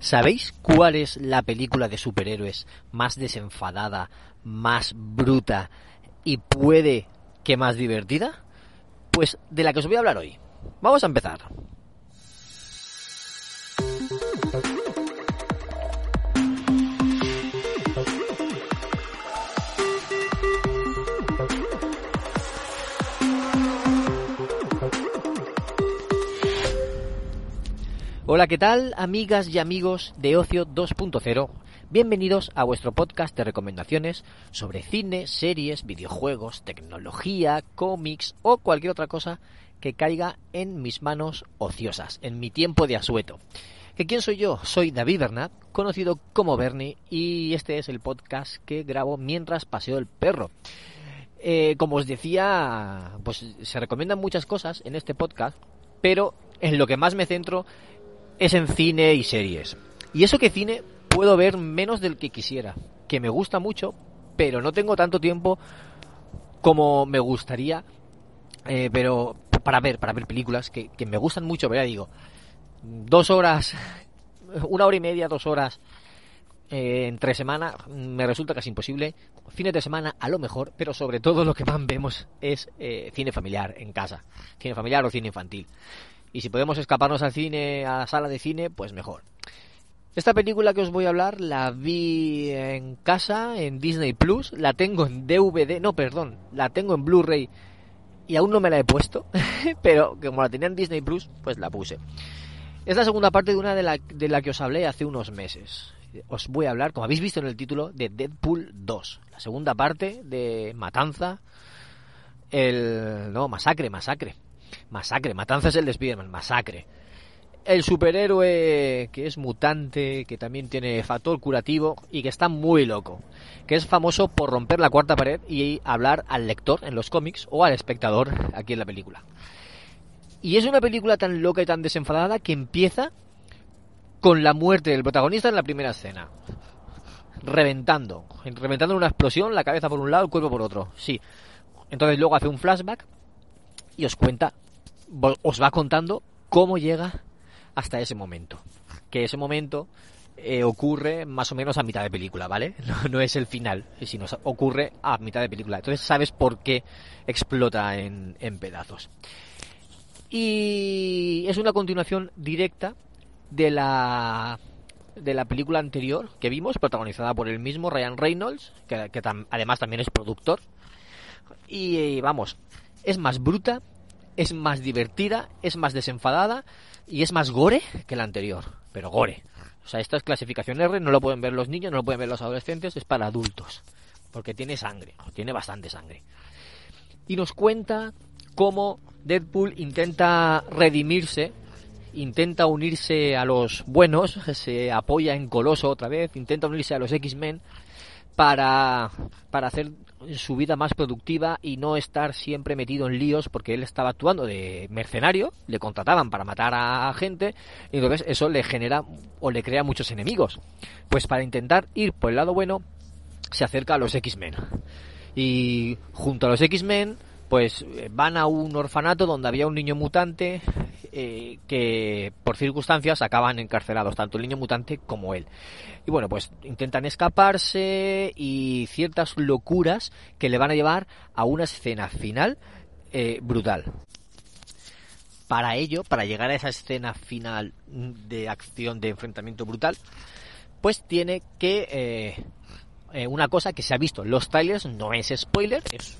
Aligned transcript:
¿Sabéis 0.00 0.54
cuál 0.62 0.94
es 0.94 1.16
la 1.16 1.42
película 1.42 1.88
de 1.88 1.98
superhéroes 1.98 2.66
más 2.92 3.16
desenfadada, 3.16 4.10
más 4.44 4.92
bruta 4.96 5.70
y 6.24 6.38
puede 6.38 7.08
que 7.42 7.56
más 7.56 7.76
divertida? 7.76 8.44
Pues 9.10 9.38
de 9.50 9.64
la 9.64 9.72
que 9.72 9.80
os 9.80 9.86
voy 9.86 9.96
a 9.96 9.98
hablar 9.98 10.18
hoy. 10.18 10.38
Vamos 10.80 11.02
a 11.02 11.06
empezar. 11.06 11.40
Hola, 28.30 28.46
¿qué 28.46 28.58
tal, 28.58 28.92
amigas 28.98 29.48
y 29.48 29.58
amigos 29.58 30.12
de 30.18 30.36
Ocio 30.36 30.66
2.0? 30.66 31.48
Bienvenidos 31.88 32.52
a 32.54 32.62
vuestro 32.62 32.92
podcast 32.92 33.34
de 33.34 33.42
recomendaciones 33.42 34.22
sobre 34.50 34.82
cine, 34.82 35.26
series, 35.26 35.86
videojuegos, 35.86 36.60
tecnología, 36.60 37.64
cómics 37.74 38.34
o 38.42 38.58
cualquier 38.58 38.90
otra 38.90 39.06
cosa 39.06 39.40
que 39.80 39.94
caiga 39.94 40.38
en 40.52 40.82
mis 40.82 41.00
manos 41.00 41.46
ociosas, 41.56 42.18
en 42.20 42.38
mi 42.38 42.50
tiempo 42.50 42.86
de 42.86 42.96
asueto. 42.96 43.38
¿Que 43.96 44.04
quién 44.04 44.20
soy 44.20 44.36
yo? 44.36 44.60
Soy 44.62 44.90
David 44.90 45.20
Bernat, 45.20 45.52
conocido 45.72 46.20
como 46.34 46.58
Bernie, 46.58 46.98
y 47.08 47.54
este 47.54 47.78
es 47.78 47.88
el 47.88 47.98
podcast 47.98 48.56
que 48.66 48.82
grabo 48.82 49.16
mientras 49.16 49.64
paseo 49.64 49.96
el 49.96 50.04
perro. 50.04 50.50
Eh, 51.38 51.76
como 51.78 51.96
os 51.96 52.06
decía, 52.06 53.12
pues 53.24 53.56
se 53.62 53.80
recomiendan 53.80 54.18
muchas 54.18 54.44
cosas 54.44 54.82
en 54.84 54.96
este 54.96 55.14
podcast, 55.14 55.56
pero 56.02 56.34
en 56.60 56.76
lo 56.76 56.86
que 56.86 56.98
más 56.98 57.14
me 57.14 57.24
centro 57.24 57.64
es 58.38 58.54
en 58.54 58.68
cine 58.68 59.14
y 59.14 59.24
series. 59.24 59.76
Y 60.12 60.24
eso 60.24 60.38
que 60.38 60.50
cine 60.50 60.82
puedo 61.08 61.36
ver 61.36 61.56
menos 61.56 62.00
del 62.00 62.16
que 62.16 62.30
quisiera, 62.30 62.74
que 63.08 63.20
me 63.20 63.28
gusta 63.28 63.58
mucho, 63.58 63.94
pero 64.36 64.62
no 64.62 64.72
tengo 64.72 64.96
tanto 64.96 65.20
tiempo 65.20 65.58
como 66.60 67.06
me 67.06 67.18
gustaría, 67.18 67.84
eh, 68.66 68.90
pero 68.92 69.36
para 69.62 69.80
ver, 69.80 69.98
para 69.98 70.12
ver 70.12 70.26
películas 70.26 70.70
que, 70.70 70.90
me 71.06 71.16
gustan 71.16 71.44
mucho, 71.44 71.68
pero 71.68 71.82
digo, 71.82 72.08
dos 72.82 73.30
horas, 73.30 73.74
una 74.68 74.86
hora 74.86 74.96
y 74.96 75.00
media, 75.00 75.28
dos 75.28 75.46
horas 75.46 75.80
eh, 76.70 77.06
entre 77.06 77.34
semana 77.34 77.74
me 77.88 78.26
resulta 78.26 78.54
casi 78.54 78.68
imposible. 78.68 79.14
Fines 79.48 79.72
de 79.72 79.80
semana 79.80 80.14
a 80.20 80.28
lo 80.28 80.38
mejor, 80.38 80.72
pero 80.76 80.92
sobre 80.92 81.20
todo 81.20 81.44
lo 81.44 81.54
que 81.54 81.64
más 81.64 81.84
vemos 81.86 82.28
es 82.40 82.70
eh, 82.78 83.10
cine 83.14 83.32
familiar 83.32 83.74
en 83.78 83.92
casa, 83.92 84.24
cine 84.58 84.74
familiar 84.74 85.04
o 85.04 85.10
cine 85.10 85.28
infantil. 85.28 85.66
Y 86.32 86.40
si 86.40 86.48
podemos 86.48 86.78
escaparnos 86.78 87.22
al 87.22 87.32
cine, 87.32 87.86
a 87.86 87.98
la 87.98 88.06
sala 88.06 88.28
de 88.28 88.38
cine, 88.38 88.70
pues 88.70 88.92
mejor. 88.92 89.22
Esta 90.14 90.34
película 90.34 90.74
que 90.74 90.80
os 90.80 90.90
voy 90.90 91.04
a 91.04 91.10
hablar 91.10 91.40
la 91.40 91.70
vi 91.70 92.50
en 92.50 92.96
casa, 92.96 93.60
en 93.60 93.78
Disney 93.78 94.14
Plus, 94.14 94.52
la 94.52 94.72
tengo 94.72 95.06
en 95.06 95.26
DVD, 95.28 95.80
no, 95.80 95.92
perdón, 95.92 96.38
la 96.52 96.70
tengo 96.70 96.94
en 96.94 97.04
Blu-ray 97.04 97.48
y 98.26 98.36
aún 98.36 98.50
no 98.50 98.58
me 98.58 98.68
la 98.68 98.80
he 98.80 98.84
puesto, 98.84 99.26
pero 99.82 100.18
como 100.20 100.42
la 100.42 100.48
tenía 100.48 100.66
en 100.66 100.74
Disney 100.74 101.02
Plus, 101.02 101.30
pues 101.44 101.58
la 101.58 101.70
puse. 101.70 101.98
Es 102.84 102.96
la 102.96 103.04
segunda 103.04 103.30
parte 103.30 103.52
de 103.52 103.58
una 103.58 103.76
de 103.76 103.82
la, 103.84 103.96
de 103.96 104.28
la 104.28 104.42
que 104.42 104.50
os 104.50 104.60
hablé 104.60 104.86
hace 104.86 105.04
unos 105.04 105.30
meses. 105.30 105.92
Os 106.26 106.48
voy 106.48 106.66
a 106.66 106.70
hablar, 106.70 106.92
como 106.92 107.04
habéis 107.04 107.20
visto 107.20 107.38
en 107.38 107.46
el 107.46 107.56
título, 107.56 107.92
de 107.92 108.08
Deadpool 108.08 108.72
2, 108.74 109.20
la 109.30 109.38
segunda 109.38 109.74
parte 109.74 110.22
de 110.24 110.72
Matanza, 110.74 111.40
el... 112.50 113.32
no, 113.32 113.46
Masacre, 113.46 113.88
Masacre 113.88 114.34
Masacre, 114.90 115.34
Matanzas 115.34 115.76
el 115.76 115.84
de 115.84 115.92
Spiderman, 115.92 116.30
Masacre. 116.30 116.86
El 117.64 117.82
superhéroe 117.82 119.10
que 119.12 119.26
es 119.26 119.36
mutante, 119.36 120.24
que 120.24 120.38
también 120.38 120.68
tiene 120.68 121.02
factor 121.02 121.38
curativo 121.38 121.96
y 122.10 122.22
que 122.22 122.30
está 122.30 122.48
muy 122.48 122.86
loco. 122.86 123.20
Que 123.66 123.74
es 123.74 123.86
famoso 123.86 124.28
por 124.28 124.50
romper 124.50 124.80
la 124.80 124.88
cuarta 124.88 125.16
pared 125.16 125.40
y 125.48 125.80
hablar 125.84 126.24
al 126.28 126.46
lector 126.46 126.80
en 126.82 126.94
los 126.94 127.10
cómics 127.10 127.46
o 127.50 127.64
al 127.64 127.74
espectador 127.74 128.30
aquí 128.54 128.72
en 128.72 128.78
la 128.78 128.86
película. 128.86 129.22
Y 130.40 130.56
es 130.56 130.64
una 130.64 130.80
película 130.80 131.16
tan 131.16 131.42
loca 131.42 131.60
y 131.60 131.66
tan 131.66 131.82
desenfadada 131.82 132.38
que 132.38 132.52
empieza 132.52 133.12
con 134.20 134.42
la 134.42 134.54
muerte 134.54 134.90
del 134.90 135.02
protagonista 135.02 135.48
en 135.48 135.54
la 135.54 135.62
primera 135.62 135.90
escena. 135.90 136.28
Reventando. 137.42 138.24
Reventando 138.44 138.94
en 138.94 138.98
una 138.98 139.08
explosión, 139.08 139.54
la 139.54 139.64
cabeza 139.64 139.88
por 139.88 140.00
un 140.00 140.10
lado, 140.10 140.24
el 140.24 140.30
cuerpo 140.30 140.50
por 140.50 140.62
otro. 140.62 140.88
Sí. 140.96 141.20
Entonces 141.90 142.18
luego 142.18 142.36
hace 142.36 142.48
un 142.48 142.58
flashback 142.58 143.04
y 143.98 144.04
os 144.04 144.14
cuenta, 144.14 144.54
os 145.42 145.60
va 145.60 145.70
contando 145.72 146.22
cómo 146.48 146.78
llega 146.78 147.20
hasta 147.74 148.00
ese 148.00 148.14
momento. 148.14 148.60
Que 149.10 149.24
ese 149.24 149.36
momento 149.36 149.88
eh, 150.36 150.62
ocurre 150.62 151.26
más 151.26 151.50
o 151.50 151.56
menos 151.56 151.78
a 151.78 151.82
mitad 151.82 152.04
de 152.04 152.10
película, 152.10 152.46
¿vale? 152.46 152.74
No, 153.10 153.20
es 153.20 153.34
el 153.34 153.46
final, 153.46 153.84
sino 154.02 154.26
ocurre 154.44 154.92
a 155.02 155.18
mitad 155.18 155.40
de 155.40 155.48
película. 155.48 155.78
Entonces 155.78 156.00
sabes 156.00 156.30
por 156.30 156.60
qué 156.60 156.84
explota 157.26 157.96
en, 157.96 158.36
en 158.38 158.60
pedazos. 158.60 159.10
Y 160.30 161.44
es 161.48 161.58
una 161.58 161.72
continuación 161.72 162.30
directa 162.36 162.94
de 163.50 163.70
la 163.72 164.60
de 165.16 165.34
la 165.34 165.46
película 165.46 165.80
anterior 165.80 166.28
que 166.38 166.50
vimos, 166.50 166.78
protagonizada 166.78 167.34
por 167.34 167.48
el 167.48 167.58
mismo 167.58 167.90
Ryan 167.90 168.16
Reynolds, 168.16 168.72
que, 168.86 169.10
además 169.50 169.80
también 169.80 169.98
es 169.98 170.10
productor. 170.10 170.60
y 171.66 172.20
vamos, 172.20 172.56
es 173.08 173.16
más 173.16 173.42
bruta, 173.42 173.80
es 174.36 174.52
más 174.52 174.82
divertida, 174.82 175.48
es 175.62 175.76
más 175.76 175.94
desenfadada 175.94 176.66
y 177.06 177.22
es 177.22 177.32
más 177.32 177.50
gore 177.50 177.80
que 178.06 178.16
la 178.16 178.24
anterior. 178.24 178.64
Pero 178.92 179.08
gore. 179.08 179.42
O 179.82 179.88
sea, 179.88 180.00
esta 180.00 180.18
es 180.18 180.22
clasificación 180.22 180.78
R, 180.78 181.00
no 181.00 181.10
lo 181.10 181.22
pueden 181.22 181.40
ver 181.40 181.54
los 181.54 181.70
niños, 181.70 181.90
no 181.90 181.96
lo 181.96 182.02
pueden 182.02 182.20
ver 182.20 182.28
los 182.28 182.42
adolescentes, 182.42 182.98
es 182.98 183.04
para 183.04 183.24
adultos. 183.24 183.82
Porque 184.30 184.52
tiene 184.52 184.76
sangre, 184.76 185.14
tiene 185.32 185.54
bastante 185.54 185.88
sangre. 185.88 186.22
Y 187.26 187.36
nos 187.36 187.54
cuenta 187.54 188.12
cómo 188.54 189.00
Deadpool 189.24 189.72
intenta 189.78 190.62
redimirse, 190.70 191.54
intenta 192.12 192.66
unirse 192.66 193.38
a 193.38 193.46
los 193.46 193.84
buenos, 193.86 194.38
se 194.52 194.92
apoya 194.92 195.34
en 195.34 195.48
Coloso 195.48 195.88
otra 195.88 196.08
vez, 196.08 196.36
intenta 196.36 196.66
unirse 196.66 196.94
a 196.94 196.98
los 196.98 197.10
X-Men 197.10 197.62
para, 198.36 199.10
para 199.50 199.68
hacer 199.68 199.92
su 200.36 200.56
vida 200.56 200.76
más 200.76 200.94
productiva 200.94 201.58
y 201.62 201.76
no 201.76 201.96
estar 201.96 202.34
siempre 202.34 202.76
metido 202.76 203.06
en 203.06 203.18
líos 203.18 203.48
porque 203.48 203.74
él 203.74 203.82
estaba 203.82 204.10
actuando 204.10 204.46
de 204.46 204.86
mercenario, 204.90 205.52
le 205.66 205.78
contrataban 205.78 206.30
para 206.30 206.44
matar 206.44 206.74
a 206.74 207.12
gente 207.14 207.54
y 207.92 207.96
entonces 207.96 208.24
eso 208.26 208.48
le 208.48 208.62
genera 208.62 209.02
o 209.40 209.50
le 209.50 209.62
crea 209.62 209.82
muchos 209.82 210.10
enemigos. 210.10 210.60
Pues 211.08 211.26
para 211.26 211.42
intentar 211.42 211.88
ir 211.94 212.12
por 212.12 212.30
el 212.30 212.36
lado 212.36 212.54
bueno 212.54 212.82
se 213.50 213.64
acerca 213.64 213.94
a 213.94 213.98
los 213.98 214.14
X-Men. 214.14 214.54
Y 215.34 215.98
junto 216.12 216.46
a 216.46 216.50
los 216.50 216.60
X-Men 216.60 217.16
pues 217.48 217.84
eh, 217.96 218.08
van 218.10 218.36
a 218.36 218.46
un 218.46 218.74
orfanato 218.76 219.26
donde 219.26 219.48
había 219.48 219.66
un 219.66 219.74
niño 219.74 219.94
mutante 219.94 220.60
eh, 221.12 221.58
que 221.66 222.32
por 222.44 222.56
circunstancias 222.56 223.22
acaban 223.22 223.58
encarcelados, 223.58 224.14
tanto 224.16 224.38
el 224.38 224.42
niño 224.42 224.56
mutante 224.56 224.98
como 224.98 225.34
él. 225.34 225.46
Y 226.06 226.10
bueno, 226.10 226.28
pues 226.28 226.50
intentan 226.62 227.04
escaparse 227.04 228.32
y 228.36 228.86
ciertas 228.90 229.34
locuras 229.36 230.12
que 230.38 230.48
le 230.48 230.58
van 230.58 230.70
a 230.70 230.74
llevar 230.74 231.06
a 231.34 231.44
una 231.44 231.64
escena 231.64 232.08
final 232.08 232.58
eh, 233.12 233.38
brutal. 233.42 233.84
Para 235.46 235.76
ello, 235.76 236.04
para 236.04 236.24
llegar 236.24 236.50
a 236.50 236.54
esa 236.54 236.68
escena 236.68 237.14
final 237.14 237.72
de 237.86 238.48
acción, 238.48 239.00
de 239.00 239.08
enfrentamiento 239.08 239.64
brutal, 239.64 239.96
pues 240.82 241.02
tiene 241.06 241.42
que... 241.58 242.44
una 243.28 243.48
cosa 243.48 243.72
que 243.72 243.82
se 243.82 243.94
ha 243.94 243.98
visto 243.98 244.22
en 244.22 244.30
los 244.30 244.50
trailers, 244.50 244.84
no 244.84 245.14
es 245.14 245.32
spoiler, 245.34 245.82
es 245.90 246.18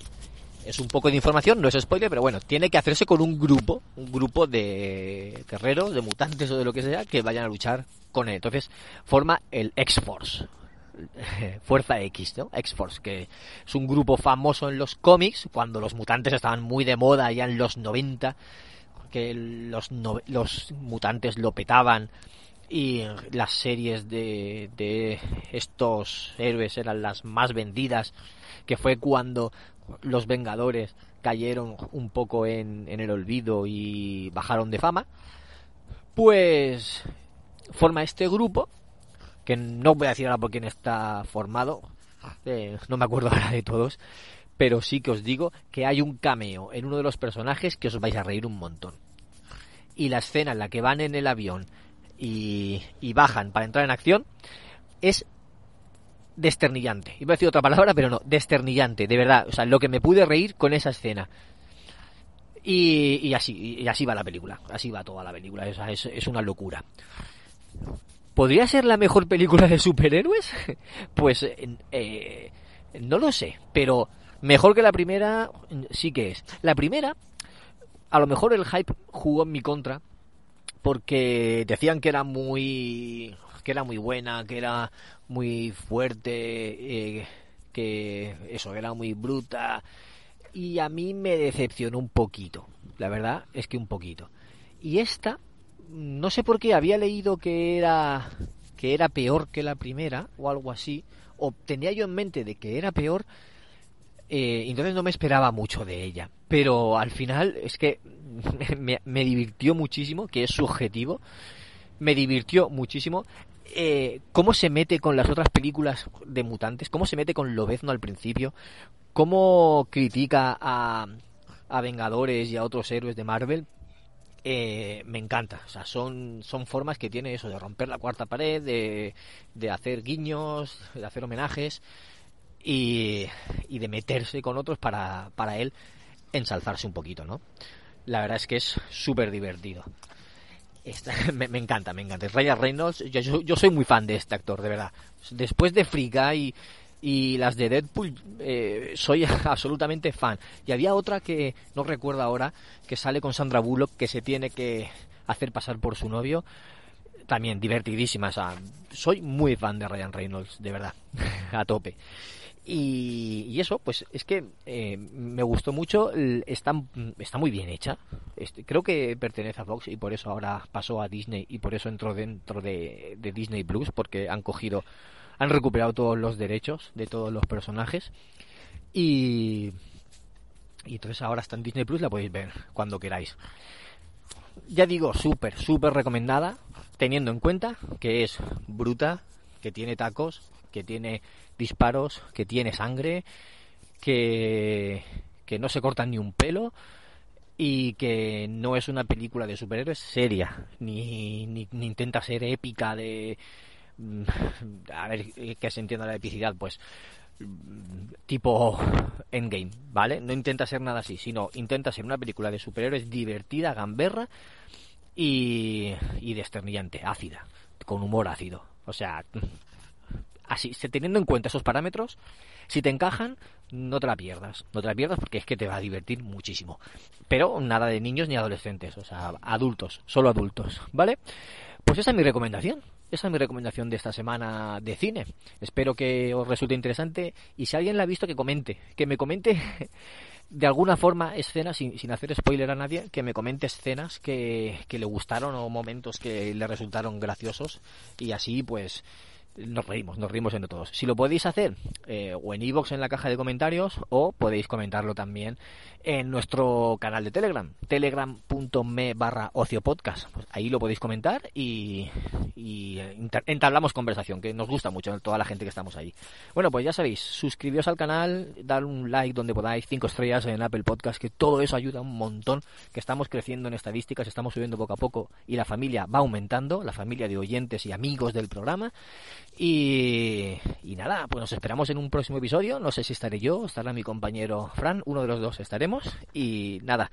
es 0.64 0.78
un 0.78 0.88
poco 0.88 1.08
de 1.10 1.16
información, 1.16 1.60
no 1.60 1.68
es 1.68 1.74
spoiler, 1.80 2.10
pero 2.10 2.22
bueno, 2.22 2.40
tiene 2.40 2.70
que 2.70 2.78
hacerse 2.78 3.06
con 3.06 3.20
un 3.20 3.38
grupo, 3.38 3.82
un 3.96 4.10
grupo 4.12 4.46
de 4.46 5.44
guerreros, 5.48 5.94
de 5.94 6.00
mutantes 6.00 6.50
o 6.50 6.58
de 6.58 6.64
lo 6.64 6.72
que 6.72 6.82
sea, 6.82 7.04
que 7.04 7.22
vayan 7.22 7.44
a 7.44 7.48
luchar 7.48 7.84
con 8.12 8.28
él. 8.28 8.36
Entonces 8.36 8.70
forma 9.04 9.42
el 9.50 9.72
X-Force. 9.76 10.46
Fuerza 11.62 12.00
X, 12.00 12.34
¿no? 12.36 12.50
X-Force, 12.52 13.00
que 13.00 13.28
es 13.66 13.74
un 13.74 13.86
grupo 13.86 14.16
famoso 14.16 14.68
en 14.68 14.78
los 14.78 14.96
cómics, 14.96 15.48
cuando 15.52 15.80
los 15.80 15.94
mutantes 15.94 16.32
estaban 16.32 16.62
muy 16.62 16.84
de 16.84 16.96
moda 16.96 17.30
ya 17.32 17.44
en 17.44 17.56
los 17.56 17.76
90, 17.76 18.36
que 19.10 19.32
los, 19.34 19.90
los 20.26 20.72
mutantes 20.72 21.38
lo 21.38 21.52
petaban 21.52 22.10
y 22.68 23.04
las 23.30 23.52
series 23.52 24.08
de, 24.08 24.70
de 24.76 25.18
estos 25.52 26.34
héroes 26.36 26.76
eran 26.76 27.00
las 27.00 27.24
más 27.24 27.54
vendidas, 27.54 28.12
que 28.66 28.76
fue 28.76 28.98
cuando 28.98 29.52
los 30.02 30.26
Vengadores 30.26 30.94
cayeron 31.22 31.76
un 31.92 32.10
poco 32.10 32.46
en, 32.46 32.88
el 32.88 33.10
olvido 33.10 33.66
y 33.66 34.30
bajaron 34.30 34.70
de 34.70 34.78
fama, 34.78 35.06
pues 36.14 37.02
forma 37.70 38.02
este 38.02 38.28
grupo, 38.28 38.68
que 39.44 39.56
no 39.56 39.94
voy 39.94 40.06
a 40.06 40.10
decir 40.10 40.26
ahora 40.26 40.38
por 40.38 40.50
quién 40.50 40.64
está 40.64 41.24
formado, 41.24 41.82
eh, 42.44 42.78
no 42.88 42.96
me 42.96 43.04
acuerdo 43.04 43.28
ahora 43.28 43.50
de 43.50 43.62
todos, 43.62 43.98
pero 44.56 44.80
sí 44.82 45.00
que 45.00 45.10
os 45.10 45.22
digo 45.22 45.52
que 45.70 45.86
hay 45.86 46.00
un 46.00 46.16
cameo 46.16 46.72
en 46.72 46.84
uno 46.84 46.96
de 46.96 47.02
los 47.02 47.16
personajes 47.16 47.76
que 47.76 47.88
os 47.88 48.00
vais 48.00 48.16
a 48.16 48.22
reír 48.22 48.46
un 48.46 48.58
montón. 48.58 48.94
Y 49.94 50.08
la 50.08 50.18
escena 50.18 50.52
en 50.52 50.58
la 50.58 50.68
que 50.68 50.80
van 50.80 51.00
en 51.00 51.14
el 51.14 51.26
avión 51.26 51.66
y 52.20 52.82
bajan 53.14 53.52
para 53.52 53.64
entrar 53.66 53.84
en 53.84 53.90
acción 53.92 54.24
es 55.00 55.24
desternillante. 56.38 57.16
Iba 57.20 57.32
a 57.32 57.36
decir 57.36 57.48
otra 57.48 57.60
palabra, 57.60 57.92
pero 57.94 58.08
no, 58.08 58.20
desternillante, 58.24 59.06
de 59.06 59.16
verdad. 59.16 59.46
O 59.48 59.52
sea, 59.52 59.64
lo 59.64 59.78
que 59.78 59.88
me 59.88 60.00
pude 60.00 60.24
reír 60.24 60.54
con 60.54 60.72
esa 60.72 60.90
escena. 60.90 61.28
Y, 62.62 63.20
y 63.22 63.34
así, 63.34 63.76
y 63.80 63.88
así 63.88 64.04
va 64.04 64.14
la 64.14 64.24
película. 64.24 64.60
Así 64.70 64.90
va 64.90 65.04
toda 65.04 65.24
la 65.24 65.32
película. 65.32 65.72
Sea, 65.74 65.90
es, 65.90 66.06
es 66.06 66.26
una 66.26 66.42
locura. 66.42 66.84
¿Podría 68.34 68.66
ser 68.66 68.84
la 68.84 68.96
mejor 68.96 69.26
película 69.26 69.66
de 69.66 69.78
superhéroes? 69.78 70.52
Pues 71.14 71.44
eh, 71.90 72.52
no 73.00 73.18
lo 73.18 73.32
sé, 73.32 73.58
pero 73.72 74.08
mejor 74.40 74.74
que 74.74 74.82
la 74.82 74.92
primera 74.92 75.50
sí 75.90 76.12
que 76.12 76.30
es. 76.30 76.44
La 76.62 76.76
primera, 76.76 77.16
a 78.10 78.20
lo 78.20 78.26
mejor 78.28 78.52
el 78.52 78.64
hype 78.64 78.94
jugó 79.08 79.42
en 79.42 79.52
mi 79.52 79.60
contra 79.60 80.00
porque 80.82 81.64
decían 81.66 82.00
que 82.00 82.08
era 82.08 82.22
muy 82.22 83.36
que 83.68 83.72
era 83.72 83.84
muy 83.84 83.98
buena, 83.98 84.46
que 84.46 84.56
era 84.56 84.90
muy 85.28 85.72
fuerte, 85.72 86.30
eh, 86.30 87.26
que 87.70 88.34
eso, 88.48 88.74
era 88.74 88.94
muy 88.94 89.12
bruta. 89.12 89.84
Y 90.54 90.78
a 90.78 90.88
mí 90.88 91.12
me 91.12 91.36
decepcionó 91.36 91.98
un 91.98 92.08
poquito. 92.08 92.66
La 92.96 93.10
verdad 93.10 93.44
es 93.52 93.68
que 93.68 93.76
un 93.76 93.86
poquito. 93.86 94.30
Y 94.80 95.00
esta, 95.00 95.38
no 95.90 96.30
sé 96.30 96.44
por 96.44 96.58
qué, 96.58 96.72
había 96.72 96.96
leído 96.96 97.36
que 97.36 97.76
era 97.76 98.30
que 98.74 98.94
era 98.94 99.10
peor 99.10 99.48
que 99.48 99.62
la 99.62 99.74
primera 99.74 100.30
o 100.38 100.48
algo 100.48 100.70
así, 100.70 101.04
o 101.36 101.52
tenía 101.52 101.92
yo 101.92 102.06
en 102.06 102.14
mente 102.14 102.44
de 102.44 102.54
que 102.54 102.78
era 102.78 102.90
peor, 102.90 103.26
eh, 104.30 104.64
entonces 104.66 104.94
no 104.94 105.02
me 105.02 105.10
esperaba 105.10 105.52
mucho 105.52 105.84
de 105.84 106.04
ella. 106.04 106.30
Pero 106.48 106.96
al 106.96 107.10
final 107.10 107.54
es 107.62 107.76
que 107.76 108.00
me, 108.78 109.02
me 109.04 109.24
divirtió 109.24 109.74
muchísimo, 109.74 110.26
que 110.26 110.44
es 110.44 110.52
subjetivo, 110.52 111.20
me 111.98 112.14
divirtió 112.14 112.70
muchísimo 112.70 113.26
eh, 113.74 114.20
cómo 114.32 114.54
se 114.54 114.70
mete 114.70 114.98
con 114.98 115.16
las 115.16 115.28
otras 115.28 115.48
películas 115.50 116.08
de 116.24 116.42
mutantes, 116.42 116.90
cómo 116.90 117.06
se 117.06 117.16
mete 117.16 117.34
con 117.34 117.54
Lobezno 117.54 117.90
al 117.92 118.00
principio, 118.00 118.54
cómo 119.12 119.88
critica 119.90 120.56
a, 120.60 121.06
a 121.68 121.80
Vengadores 121.80 122.50
y 122.50 122.56
a 122.56 122.64
otros 122.64 122.90
héroes 122.90 123.16
de 123.16 123.24
Marvel, 123.24 123.66
eh, 124.44 125.02
me 125.06 125.18
encanta. 125.18 125.60
O 125.66 125.68
sea, 125.68 125.84
son, 125.84 126.40
son 126.42 126.66
formas 126.66 126.98
que 126.98 127.10
tiene 127.10 127.34
eso, 127.34 127.48
de 127.48 127.58
romper 127.58 127.88
la 127.88 127.98
cuarta 127.98 128.26
pared, 128.26 128.62
de, 128.62 129.14
de 129.54 129.70
hacer 129.70 130.02
guiños, 130.02 130.80
de 130.94 131.04
hacer 131.04 131.24
homenajes 131.24 131.82
y, 132.62 133.26
y 133.68 133.78
de 133.78 133.88
meterse 133.88 134.40
con 134.42 134.56
otros 134.56 134.78
para, 134.78 135.30
para 135.34 135.58
él 135.58 135.72
ensalzarse 136.32 136.86
un 136.86 136.92
poquito, 136.92 137.24
¿no? 137.24 137.40
La 138.06 138.20
verdad 138.20 138.36
es 138.36 138.46
que 138.46 138.56
es 138.56 138.80
súper 138.90 139.30
divertido. 139.30 139.84
me, 141.32 141.48
me, 141.48 141.58
encanta, 141.58 141.92
me 141.92 142.02
encanta. 142.02 142.28
Ryan 142.28 142.58
Reynolds, 142.58 143.04
yo, 143.10 143.56
soy 143.56 143.70
muy 143.70 143.84
fan 143.84 144.06
de 144.06 144.16
este 144.16 144.34
actor, 144.34 144.62
de 144.62 144.68
verdad. 144.68 144.92
Después 145.30 145.72
de 145.74 145.84
Free 145.84 146.10
Guy 146.10 146.54
y, 147.00 147.34
y 147.34 147.38
las 147.38 147.56
de 147.56 147.68
Deadpool, 147.68 148.14
eh, 148.40 148.92
soy 148.96 149.24
absolutamente 149.44 150.12
fan. 150.12 150.38
Y 150.66 150.72
había 150.72 150.94
otra 150.94 151.20
que 151.20 151.54
no 151.74 151.84
recuerdo 151.84 152.22
ahora, 152.22 152.52
que 152.86 152.96
sale 152.96 153.20
con 153.20 153.34
Sandra 153.34 153.60
Bullock, 153.60 153.96
que 153.96 154.08
se 154.08 154.22
tiene 154.22 154.50
que 154.50 154.90
hacer 155.26 155.52
pasar 155.52 155.78
por 155.78 155.96
su 155.96 156.08
novio. 156.08 156.44
También 157.26 157.60
divertidísima. 157.60 158.28
O 158.28 158.32
sea, 158.32 158.54
soy 158.90 159.20
muy 159.20 159.56
fan 159.56 159.78
de 159.78 159.88
Ryan 159.88 160.12
Reynolds, 160.12 160.56
de 160.60 160.72
verdad, 160.72 160.94
a 161.52 161.64
tope. 161.64 161.96
Y, 162.70 163.58
eso, 163.58 163.78
pues 163.78 164.04
es 164.12 164.24
que 164.24 164.44
eh, 164.66 164.98
me 164.98 165.42
gustó 165.42 165.72
mucho, 165.72 166.12
está, 166.12 166.74
está 167.18 167.38
muy 167.38 167.50
bien 167.50 167.70
hecha. 167.70 167.96
Este, 168.36 168.62
creo 168.62 168.82
que 168.82 169.16
pertenece 169.16 169.62
a 169.62 169.64
Fox 169.64 169.88
y 169.88 169.96
por 169.96 170.12
eso 170.12 170.28
ahora 170.28 170.68
pasó 170.70 171.00
a 171.00 171.08
Disney 171.08 171.46
y 171.48 171.60
por 171.60 171.72
eso 171.72 171.88
entró 171.88 172.12
dentro 172.12 172.60
de, 172.60 173.16
de, 173.16 173.32
Disney 173.32 173.64
Plus, 173.64 173.90
porque 173.90 174.28
han 174.28 174.42
cogido, 174.42 174.84
han 175.38 175.48
recuperado 175.48 175.94
todos 175.94 176.18
los 176.18 176.36
derechos 176.36 176.92
de 176.94 177.06
todos 177.06 177.32
los 177.32 177.46
personajes. 177.46 178.12
Y, 178.92 179.72
y 180.84 180.96
entonces 180.96 181.22
ahora 181.22 181.40
está 181.40 181.56
en 181.56 181.62
Disney 181.62 181.86
Plus, 181.86 182.02
la 182.02 182.10
podéis 182.10 182.30
ver 182.30 182.52
cuando 182.74 183.00
queráis. 183.00 183.38
Ya 184.68 184.84
digo, 184.84 185.14
súper, 185.14 185.56
súper 185.56 185.94
recomendada, 185.94 186.58
teniendo 186.98 187.30
en 187.30 187.40
cuenta 187.40 187.78
que 187.98 188.24
es 188.24 188.36
bruta, 188.66 189.22
que 189.62 189.72
tiene 189.72 189.96
tacos, 189.96 190.42
que 190.70 190.84
tiene 190.84 191.22
disparos, 191.58 192.22
que 192.34 192.46
tiene 192.46 192.72
sangre, 192.72 193.24
que, 194.00 195.02
que 195.44 195.58
no 195.58 195.68
se 195.68 195.80
cortan 195.80 196.10
ni 196.10 196.18
un 196.18 196.32
pelo 196.32 196.72
y 197.56 197.94
que 197.94 198.46
no 198.48 198.76
es 198.76 198.88
una 198.88 199.04
película 199.04 199.46
de 199.46 199.56
superhéroes 199.56 199.98
seria, 199.98 200.66
ni, 200.78 201.46
ni, 201.46 201.66
ni 201.72 201.86
intenta 201.86 202.22
ser 202.22 202.44
épica 202.44 202.94
de... 202.94 203.36
A 204.94 205.08
ver, 205.08 205.32
que 205.56 205.70
se 205.70 205.80
entienda 205.80 206.06
la 206.06 206.14
epicidad, 206.14 206.54
pues 206.56 206.78
tipo 208.26 208.78
Endgame, 209.30 209.70
¿vale? 209.92 210.20
No 210.20 210.32
intenta 210.32 210.66
ser 210.66 210.80
nada 210.80 211.00
así, 211.00 211.16
sino 211.16 211.50
intenta 211.54 211.92
ser 211.92 212.04
una 212.04 212.18
película 212.18 212.50
de 212.50 212.58
superhéroes 212.58 213.10
divertida, 213.10 213.74
gamberra 213.74 214.28
y, 215.14 215.94
y 216.20 216.34
desternillante, 216.34 217.00
ácida, 217.04 217.46
con 217.84 218.02
humor 218.02 218.28
ácido. 218.28 218.64
O 218.86 218.92
sea, 218.92 219.24
así, 220.48 220.72
teniendo 220.90 221.18
en 221.18 221.24
cuenta 221.24 221.48
esos 221.48 221.62
parámetros, 221.62 222.18
si 222.66 222.82
te 222.82 222.90
encajan, 222.90 223.36
no 223.70 224.00
te 224.00 224.06
la 224.06 224.16
pierdas. 224.16 224.64
No 224.72 224.80
te 224.80 224.88
la 224.88 224.94
pierdas 224.94 225.18
porque 225.18 225.38
es 225.38 225.44
que 225.44 225.56
te 225.56 225.66
va 225.66 225.76
a 225.76 225.80
divertir 225.80 226.22
muchísimo. 226.22 226.78
Pero 227.28 227.60
nada 227.60 227.86
de 227.86 228.00
niños 228.00 228.28
ni 228.28 228.36
adolescentes, 228.36 228.96
o 228.98 229.04
sea, 229.04 229.34
adultos, 229.42 230.02
solo 230.06 230.28
adultos, 230.28 230.80
¿vale? 230.92 231.18
Pues 231.84 231.98
esa 231.98 232.10
es 232.10 232.16
mi 232.16 232.22
recomendación. 232.22 232.82
Esa 233.10 233.28
es 233.28 233.32
mi 233.32 233.38
recomendación 233.38 233.88
de 233.88 233.96
esta 233.96 234.12
semana 234.12 234.80
de 234.82 234.94
cine. 234.94 235.24
Espero 235.62 235.94
que 235.94 236.34
os 236.34 236.46
resulte 236.46 236.74
interesante 236.74 237.32
y 237.56 237.64
si 237.64 237.74
alguien 237.74 237.96
la 237.96 238.02
ha 238.02 238.06
visto 238.06 238.26
que 238.26 238.36
comente, 238.36 238.78
que 238.96 239.06
me 239.06 239.16
comente 239.16 239.58
de 240.50 240.66
alguna 240.66 240.96
forma 240.96 241.34
escenas, 241.34 241.78
sin, 241.78 241.98
sin, 241.98 242.10
hacer 242.10 242.34
spoiler 242.34 242.70
a 242.70 242.74
nadie, 242.74 243.08
que 243.10 243.22
me 243.22 243.32
comente 243.32 243.66
escenas 243.66 244.18
que, 244.18 244.78
que 244.88 244.98
le 244.98 245.06
gustaron 245.06 245.54
o 245.54 245.70
momentos 245.70 246.18
que 246.18 246.54
le 246.54 246.66
resultaron 246.66 247.18
graciosos 247.18 247.80
y 248.18 248.32
así 248.32 248.62
pues 248.62 249.04
nos 249.66 249.86
reímos, 249.86 250.18
nos 250.18 250.30
reímos 250.30 250.54
entre 250.54 250.68
todos. 250.68 250.90
Si 250.92 251.06
lo 251.06 251.16
podéis 251.16 251.46
hacer 251.46 251.74
eh, 252.06 252.34
o 252.40 252.54
en 252.54 252.62
iVoox 252.62 252.92
en 252.92 253.00
la 253.00 253.08
caja 253.08 253.28
de 253.28 253.36
comentarios 253.36 254.00
o 254.08 254.32
podéis 254.32 254.68
comentarlo 254.68 255.14
también 255.14 255.58
en 256.04 256.30
nuestro 256.30 256.96
canal 257.00 257.24
de 257.24 257.30
Telegram, 257.30 257.72
telegram.me 257.88 259.14
barra 259.14 259.50
ociopodcast. 259.52 260.30
Pues 260.30 260.46
ahí 260.50 260.68
lo 260.70 260.78
podéis 260.78 261.00
comentar 261.00 261.50
y, 261.54 262.08
y 262.54 262.98
entablamos 263.46 263.92
conversación, 263.92 264.40
que 264.40 264.54
nos 264.54 264.68
gusta 264.68 264.90
mucho 264.90 265.18
toda 265.20 265.38
la 265.38 265.44
gente 265.44 265.64
que 265.64 265.70
estamos 265.70 265.96
ahí. 265.96 266.14
Bueno, 266.54 266.70
pues 266.70 266.84
ya 266.84 266.92
sabéis, 266.92 267.20
suscribíos 267.20 267.88
al 267.88 267.96
canal, 267.96 268.54
dar 268.62 268.84
un 268.84 269.10
like 269.10 269.34
donde 269.34 269.54
podáis, 269.54 269.86
cinco 269.86 270.06
estrellas 270.06 270.46
en 270.46 270.62
Apple 270.62 270.84
Podcast, 270.84 271.20
que 271.20 271.30
todo 271.30 271.60
eso 271.60 271.76
ayuda 271.76 272.00
un 272.00 272.16
montón, 272.16 272.62
que 272.92 273.00
estamos 273.00 273.28
creciendo 273.28 273.68
en 273.68 273.74
estadísticas, 273.74 274.26
estamos 274.28 274.54
subiendo 274.54 274.76
poco 274.76 274.94
a 274.94 274.96
poco 274.96 275.30
y 275.46 275.56
la 275.56 275.64
familia 275.64 276.06
va 276.06 276.20
aumentando, 276.20 276.82
la 276.82 276.92
familia 276.92 277.28
de 277.28 277.36
oyentes 277.36 277.84
y 277.86 277.92
amigos 277.92 278.32
del 278.32 278.48
programa. 278.48 278.92
Y, 279.56 280.58
nada, 280.96 281.26
pues 281.28 281.40
nos 281.40 281.52
esperamos 281.52 281.90
en 281.90 281.98
un 281.98 282.10
próximo 282.10 282.38
episodio. 282.38 282.78
No 282.78 282.90
sé 282.92 283.02
si 283.02 283.12
estaré 283.12 283.40
yo, 283.40 283.66
estará 283.66 283.92
mi 283.92 284.02
compañero 284.02 284.70
Fran, 284.74 285.02
uno 285.06 285.22
de 285.22 285.28
los 285.28 285.40
dos 285.40 285.60
estaremos. 285.60 286.04
Y 286.32 286.80
nada, 286.84 287.10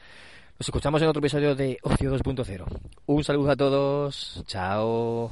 nos 0.59 0.67
escuchamos 0.67 1.01
en 1.01 1.07
otro 1.07 1.19
episodio 1.19 1.55
de 1.55 1.77
Ocio 1.83 2.15
2.0. 2.15 2.65
Un 3.07 3.23
saludo 3.23 3.51
a 3.51 3.55
todos, 3.55 4.43
chao. 4.47 5.31